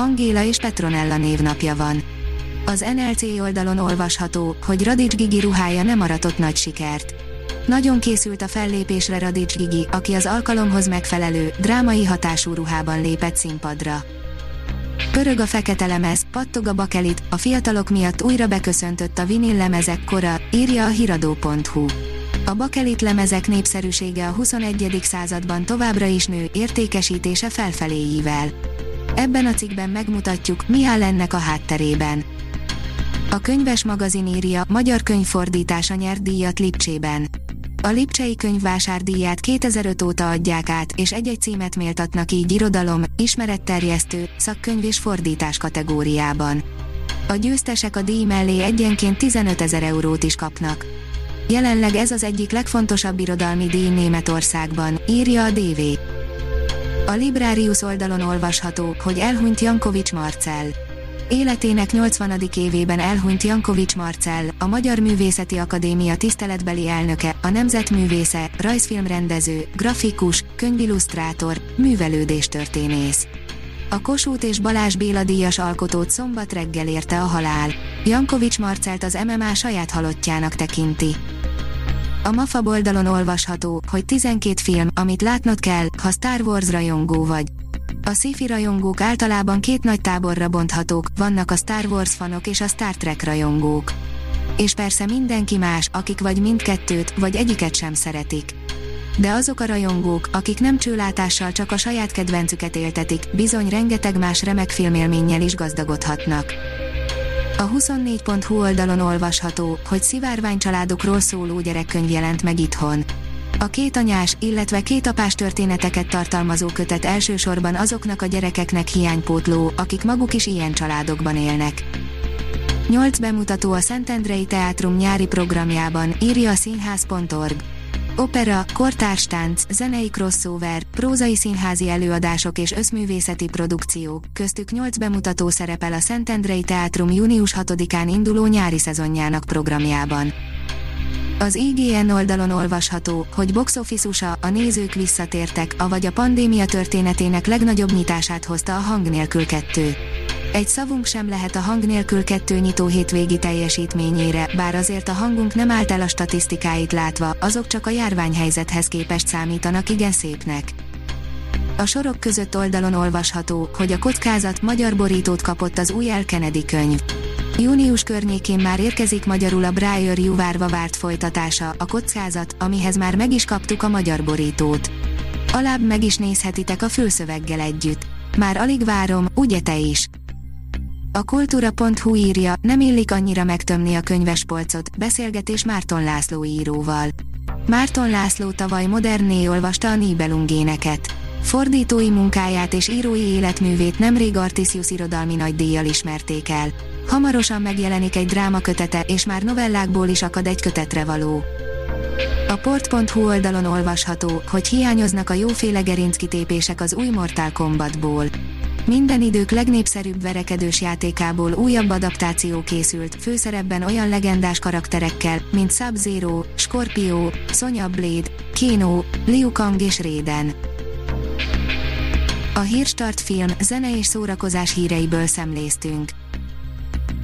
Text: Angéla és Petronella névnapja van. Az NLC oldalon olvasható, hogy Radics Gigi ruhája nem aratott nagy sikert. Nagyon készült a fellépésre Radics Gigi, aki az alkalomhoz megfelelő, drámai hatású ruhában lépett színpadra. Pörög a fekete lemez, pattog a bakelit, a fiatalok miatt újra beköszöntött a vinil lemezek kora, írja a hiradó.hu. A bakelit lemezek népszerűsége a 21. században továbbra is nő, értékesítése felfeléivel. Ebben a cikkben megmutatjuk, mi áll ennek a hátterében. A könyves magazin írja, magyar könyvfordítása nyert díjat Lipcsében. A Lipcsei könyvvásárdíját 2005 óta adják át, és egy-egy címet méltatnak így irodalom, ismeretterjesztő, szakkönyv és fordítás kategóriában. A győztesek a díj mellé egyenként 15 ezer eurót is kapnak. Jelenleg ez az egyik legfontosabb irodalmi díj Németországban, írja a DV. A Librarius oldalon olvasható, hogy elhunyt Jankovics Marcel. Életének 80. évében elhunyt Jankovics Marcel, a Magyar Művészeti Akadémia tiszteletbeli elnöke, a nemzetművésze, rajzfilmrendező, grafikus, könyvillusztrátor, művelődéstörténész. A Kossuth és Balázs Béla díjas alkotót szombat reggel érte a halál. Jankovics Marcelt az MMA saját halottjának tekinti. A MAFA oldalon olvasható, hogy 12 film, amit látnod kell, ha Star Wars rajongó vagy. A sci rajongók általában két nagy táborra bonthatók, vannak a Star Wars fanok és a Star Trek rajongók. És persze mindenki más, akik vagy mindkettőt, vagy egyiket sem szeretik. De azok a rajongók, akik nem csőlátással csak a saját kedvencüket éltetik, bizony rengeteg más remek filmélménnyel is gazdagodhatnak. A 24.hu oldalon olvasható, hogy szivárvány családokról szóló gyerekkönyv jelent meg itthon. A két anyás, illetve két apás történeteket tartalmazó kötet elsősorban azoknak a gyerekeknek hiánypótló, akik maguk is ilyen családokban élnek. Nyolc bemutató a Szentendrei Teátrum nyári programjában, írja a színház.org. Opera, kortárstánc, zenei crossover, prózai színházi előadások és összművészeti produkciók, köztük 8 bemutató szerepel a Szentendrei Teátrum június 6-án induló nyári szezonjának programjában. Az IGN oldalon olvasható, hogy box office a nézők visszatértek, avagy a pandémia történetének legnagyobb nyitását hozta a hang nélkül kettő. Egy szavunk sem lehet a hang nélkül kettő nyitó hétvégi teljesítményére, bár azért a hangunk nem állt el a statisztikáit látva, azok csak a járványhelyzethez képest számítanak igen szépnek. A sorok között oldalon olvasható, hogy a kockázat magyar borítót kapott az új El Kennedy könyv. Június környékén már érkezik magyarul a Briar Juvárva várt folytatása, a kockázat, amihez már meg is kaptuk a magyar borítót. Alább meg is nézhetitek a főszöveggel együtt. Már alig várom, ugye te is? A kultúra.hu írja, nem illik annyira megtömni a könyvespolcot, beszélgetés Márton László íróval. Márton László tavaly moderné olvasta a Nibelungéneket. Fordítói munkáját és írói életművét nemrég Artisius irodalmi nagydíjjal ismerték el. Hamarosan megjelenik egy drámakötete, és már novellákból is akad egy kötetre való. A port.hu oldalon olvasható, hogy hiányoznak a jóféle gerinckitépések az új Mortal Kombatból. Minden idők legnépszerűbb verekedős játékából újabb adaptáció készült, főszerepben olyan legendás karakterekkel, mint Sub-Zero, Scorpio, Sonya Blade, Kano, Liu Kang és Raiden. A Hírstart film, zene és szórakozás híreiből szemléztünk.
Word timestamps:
Angéla 0.00 0.42
és 0.42 0.56
Petronella 0.56 1.16
névnapja 1.16 1.76
van. 1.76 2.02
Az 2.66 2.84
NLC 2.94 3.22
oldalon 3.22 3.78
olvasható, 3.78 4.56
hogy 4.66 4.84
Radics 4.84 5.14
Gigi 5.14 5.40
ruhája 5.40 5.82
nem 5.82 6.00
aratott 6.00 6.38
nagy 6.38 6.56
sikert. 6.56 7.14
Nagyon 7.66 8.00
készült 8.00 8.42
a 8.42 8.48
fellépésre 8.48 9.18
Radics 9.18 9.56
Gigi, 9.56 9.86
aki 9.90 10.14
az 10.14 10.26
alkalomhoz 10.26 10.88
megfelelő, 10.88 11.52
drámai 11.60 12.04
hatású 12.04 12.54
ruhában 12.54 13.00
lépett 13.00 13.36
színpadra. 13.36 14.04
Pörög 15.12 15.40
a 15.40 15.46
fekete 15.46 15.86
lemez, 15.86 16.26
pattog 16.32 16.66
a 16.66 16.74
bakelit, 16.74 17.22
a 17.30 17.36
fiatalok 17.36 17.90
miatt 17.90 18.22
újra 18.22 18.46
beköszöntött 18.46 19.18
a 19.18 19.24
vinil 19.24 19.54
lemezek 19.54 20.04
kora, 20.04 20.40
írja 20.52 20.84
a 20.84 20.88
hiradó.hu. 20.88 21.84
A 22.46 22.54
bakelit 22.54 23.00
lemezek 23.00 23.48
népszerűsége 23.48 24.26
a 24.26 24.32
21. 24.32 24.98
században 25.02 25.64
továbbra 25.64 26.06
is 26.06 26.26
nő, 26.26 26.48
értékesítése 26.52 27.50
felfeléivel. 27.50 28.48
Ebben 29.20 29.46
a 29.46 29.54
cikkben 29.54 29.90
megmutatjuk, 29.90 30.68
mi 30.68 30.84
áll 30.84 31.02
ennek 31.02 31.32
a 31.32 31.36
hátterében. 31.36 32.24
A 33.30 33.38
könyves 33.38 33.84
magazin 33.84 34.26
írja, 34.26 34.64
magyar 34.68 35.02
könyvfordítása 35.02 35.94
nyert 35.94 36.22
díjat 36.22 36.58
Lipcsében. 36.58 37.28
A 37.82 37.88
Lipcsei 37.88 38.36
könyvvásárdíját 38.36 39.40
2005 39.40 40.02
óta 40.02 40.30
adják 40.30 40.68
át, 40.68 40.92
és 40.96 41.12
egy-egy 41.12 41.40
címet 41.40 41.76
méltatnak 41.76 42.32
így 42.32 42.52
irodalom, 42.52 43.02
ismeretterjesztő, 43.16 44.28
szakkönyv 44.36 44.84
és 44.84 44.98
fordítás 44.98 45.58
kategóriában. 45.58 46.62
A 47.28 47.34
győztesek 47.34 47.96
a 47.96 48.02
díj 48.02 48.24
mellé 48.24 48.62
egyenként 48.62 49.18
15 49.18 49.60
ezer 49.60 49.82
eurót 49.82 50.22
is 50.22 50.34
kapnak. 50.34 50.86
Jelenleg 51.48 51.94
ez 51.94 52.10
az 52.10 52.24
egyik 52.24 52.50
legfontosabb 52.50 53.18
irodalmi 53.18 53.66
díj 53.66 53.88
Németországban, 53.88 55.00
írja 55.08 55.44
a 55.44 55.50
DV. 55.50 55.80
A 57.10 57.14
Librarius 57.14 57.82
oldalon 57.82 58.20
olvasható, 58.20 58.96
hogy 59.02 59.18
elhunyt 59.18 59.60
Jankovics 59.60 60.12
Marcel. 60.12 60.66
Életének 61.28 61.92
80. 61.92 62.42
évében 62.56 62.98
elhunyt 62.98 63.42
Jankovics 63.42 63.96
Marcel, 63.96 64.44
a 64.58 64.66
Magyar 64.66 64.98
Művészeti 64.98 65.56
Akadémia 65.56 66.16
tiszteletbeli 66.16 66.88
elnöke, 66.88 67.36
a 67.42 67.48
nemzetművésze, 67.48 68.50
rajzfilmrendező, 68.58 69.68
grafikus, 69.76 70.44
könyvillusztrátor, 70.56 71.60
művelődéstörténész. 71.76 73.26
A 73.88 74.00
Kossuth 74.00 74.44
és 74.44 74.58
Balázs 74.58 74.96
Béla 74.96 75.24
díjas 75.24 75.58
alkotót 75.58 76.10
szombat 76.10 76.52
reggel 76.52 76.88
érte 76.88 77.20
a 77.20 77.26
halál. 77.26 77.70
Jankovics 78.04 78.58
Marcelt 78.58 79.04
az 79.04 79.18
MMA 79.26 79.54
saját 79.54 79.90
halottjának 79.90 80.54
tekinti. 80.54 81.14
A 82.22 82.30
MAFA 82.30 82.60
oldalon 82.64 83.06
olvasható, 83.06 83.82
hogy 83.90 84.04
12 84.04 84.60
film, 84.62 84.88
amit 84.94 85.22
látnod 85.22 85.60
kell, 85.60 85.86
ha 86.02 86.10
Star 86.10 86.40
Wars 86.40 86.70
rajongó 86.70 87.24
vagy. 87.24 87.46
A 88.02 88.12
sci 88.12 88.46
rajongók 88.46 89.00
általában 89.00 89.60
két 89.60 89.82
nagy 89.82 90.00
táborra 90.00 90.48
bonthatók, 90.48 91.06
vannak 91.16 91.50
a 91.50 91.56
Star 91.56 91.86
Wars 91.86 92.14
fanok 92.14 92.46
és 92.46 92.60
a 92.60 92.66
Star 92.66 92.94
Trek 92.94 93.22
rajongók. 93.22 93.92
És 94.56 94.74
persze 94.74 95.04
mindenki 95.04 95.56
más, 95.56 95.88
akik 95.92 96.20
vagy 96.20 96.40
mindkettőt, 96.40 97.14
vagy 97.14 97.36
egyiket 97.36 97.74
sem 97.74 97.94
szeretik. 97.94 98.54
De 99.16 99.30
azok 99.30 99.60
a 99.60 99.66
rajongók, 99.66 100.28
akik 100.32 100.60
nem 100.60 100.78
csőlátással 100.78 101.52
csak 101.52 101.72
a 101.72 101.76
saját 101.76 102.12
kedvencüket 102.12 102.76
éltetik, 102.76 103.22
bizony 103.32 103.68
rengeteg 103.68 104.18
más 104.18 104.42
remek 104.42 104.70
filmélménnyel 104.70 105.40
is 105.40 105.54
gazdagodhatnak. 105.54 106.54
A 107.60 107.68
24.hu 107.68 108.58
oldalon 108.58 109.00
olvasható, 109.00 109.78
hogy 109.88 110.02
szivárvány 110.02 110.58
családokról 110.58 111.20
szóló 111.20 111.60
gyerekkönyv 111.60 112.10
jelent 112.10 112.42
meg 112.42 112.60
itthon. 112.60 113.04
A 113.58 113.66
két 113.66 113.96
anyás, 113.96 114.36
illetve 114.38 114.80
két 114.80 115.06
apás 115.06 115.34
történeteket 115.34 116.08
tartalmazó 116.08 116.66
kötet 116.66 117.04
elsősorban 117.04 117.74
azoknak 117.74 118.22
a 118.22 118.26
gyerekeknek 118.26 118.88
hiánypótló, 118.88 119.72
akik 119.76 120.04
maguk 120.04 120.34
is 120.34 120.46
ilyen 120.46 120.72
családokban 120.72 121.36
élnek. 121.36 121.84
Nyolc 122.88 123.18
bemutató 123.18 123.72
a 123.72 123.80
Szentendrei 123.80 124.44
Teátrum 124.44 124.96
nyári 124.96 125.26
programjában, 125.26 126.14
írja 126.20 126.50
a 126.50 126.54
színház.org. 126.54 127.56
Opera, 128.20 128.64
kortárstánc, 128.74 129.62
zenei 129.70 130.10
crossover, 130.10 130.82
prózai 130.82 131.36
színházi 131.36 131.88
előadások 131.88 132.58
és 132.58 132.72
összművészeti 132.72 133.46
produkciók, 133.46 134.24
köztük 134.32 134.70
8 134.70 134.96
bemutató 134.96 135.48
szerepel 135.48 135.92
a 135.92 136.00
Szentendrei 136.00 136.62
Teátrum 136.62 137.10
június 137.10 137.54
6-án 137.56 138.06
induló 138.06 138.46
nyári 138.46 138.78
szezonjának 138.78 139.44
programjában. 139.44 140.32
Az 141.38 141.54
IGN 141.54 142.10
oldalon 142.10 142.50
olvasható, 142.50 143.26
hogy 143.34 143.52
box 143.52 143.76
office 143.76 144.38
a 144.40 144.48
nézők 144.48 144.94
visszatértek, 144.94 145.74
avagy 145.78 146.06
a 146.06 146.12
pandémia 146.12 146.64
történetének 146.64 147.46
legnagyobb 147.46 147.92
nyitását 147.92 148.44
hozta 148.44 148.76
a 148.76 148.80
hang 148.80 149.08
nélkül 149.08 149.46
kettő. 149.46 149.94
Egy 150.52 150.68
szavunk 150.68 151.06
sem 151.06 151.28
lehet 151.28 151.56
a 151.56 151.60
hang 151.60 151.84
nélkül 151.84 152.24
kettő 152.24 152.58
nyitó 152.58 152.86
hétvégi 152.86 153.38
teljesítményére, 153.38 154.48
bár 154.56 154.74
azért 154.74 155.08
a 155.08 155.12
hangunk 155.12 155.54
nem 155.54 155.70
állt 155.70 155.90
el 155.90 156.00
a 156.00 156.08
statisztikáit 156.08 156.92
látva, 156.92 157.36
azok 157.40 157.66
csak 157.66 157.86
a 157.86 157.90
járványhelyzethez 157.90 158.88
képest 158.88 159.26
számítanak 159.26 159.88
igen 159.88 160.12
szépnek. 160.12 160.64
A 161.76 161.86
sorok 161.86 162.20
között 162.20 162.56
oldalon 162.56 162.94
olvasható, 162.94 163.68
hogy 163.76 163.92
a 163.92 163.98
kockázat 163.98 164.62
magyar 164.62 164.96
borítót 164.96 165.42
kapott 165.42 165.78
az 165.78 165.90
új 165.90 166.10
El 166.10 166.24
Kennedy 166.24 166.64
könyv. 166.64 167.00
Június 167.58 168.02
környékén 168.02 168.60
már 168.60 168.80
érkezik 168.80 169.26
magyarul 169.26 169.64
a 169.64 169.70
Briar 169.70 170.18
Juvárva 170.18 170.68
várt 170.68 170.96
folytatása, 170.96 171.74
a 171.78 171.86
kockázat, 171.86 172.56
amihez 172.58 172.96
már 172.96 173.16
meg 173.16 173.32
is 173.32 173.44
kaptuk 173.44 173.82
a 173.82 173.88
magyar 173.88 174.24
borítót. 174.24 174.90
Alább 175.52 175.80
meg 175.86 176.04
is 176.04 176.16
nézhetitek 176.16 176.82
a 176.82 176.88
főszöveggel 176.88 177.60
együtt. 177.60 178.06
Már 178.36 178.56
alig 178.56 178.84
várom, 178.84 179.26
ugye 179.34 179.60
te 179.60 179.76
is? 179.76 180.08
A 181.12 181.22
kultúra.hu 181.22 182.14
írja, 182.14 182.54
nem 182.60 182.80
illik 182.80 183.12
annyira 183.12 183.44
megtömni 183.44 183.94
a 183.94 184.00
könyvespolcot, 184.00 184.98
beszélgetés 184.98 185.64
Márton 185.64 186.04
László 186.04 186.44
íróval. 186.44 187.08
Márton 187.66 188.10
László 188.10 188.50
tavaly 188.50 188.86
moderné 188.86 189.46
olvasta 189.46 189.90
a 189.90 189.96
Nibelungéneket. 189.96 191.14
Fordítói 191.42 192.10
munkáját 192.10 192.72
és 192.72 192.88
írói 192.88 193.20
életművét 193.20 193.98
nemrég 193.98 194.36
Artisius 194.36 194.90
irodalmi 194.90 195.34
nagydíjjal 195.34 195.84
ismerték 195.84 196.48
el. 196.48 196.68
Hamarosan 197.06 197.62
megjelenik 197.62 198.16
egy 198.16 198.26
drámakötete, 198.26 199.00
és 199.00 199.26
már 199.26 199.42
novellákból 199.42 200.08
is 200.08 200.22
akad 200.22 200.46
egy 200.46 200.60
kötetre 200.60 201.04
való. 201.04 201.42
A 202.48 202.54
port.hu 202.54 203.26
oldalon 203.26 203.64
olvasható, 203.64 204.42
hogy 204.46 204.68
hiányoznak 204.68 205.30
a 205.30 205.34
jóféle 205.34 205.80
gerinckitépések 205.80 206.80
az 206.80 206.94
új 206.94 207.08
Mortal 207.08 207.52
Kombatból. 207.52 208.26
Minden 208.86 209.22
idők 209.22 209.50
legnépszerűbb 209.50 210.22
verekedős 210.22 210.80
játékából 210.80 211.52
újabb 211.52 211.90
adaptáció 211.90 212.62
készült, 212.62 213.14
főszerepben 213.14 213.82
olyan 213.82 214.08
legendás 214.08 214.58
karakterekkel, 214.58 215.40
mint 215.52 215.72
Sub-Zero, 215.72 216.42
Scorpio, 216.54 217.30
Sonya 217.52 217.88
Blade, 217.88 218.30
Kano, 218.60 219.02
Liu 219.26 219.52
Kang 219.52 219.82
és 219.82 220.00
Raiden. 220.00 220.54
A 222.54 222.60
Hírstart 222.60 223.20
film, 223.20 223.48
zene 223.60 223.96
és 223.96 224.06
szórakozás 224.06 224.74
híreiből 224.74 225.26
szemléztünk. 225.26 226.10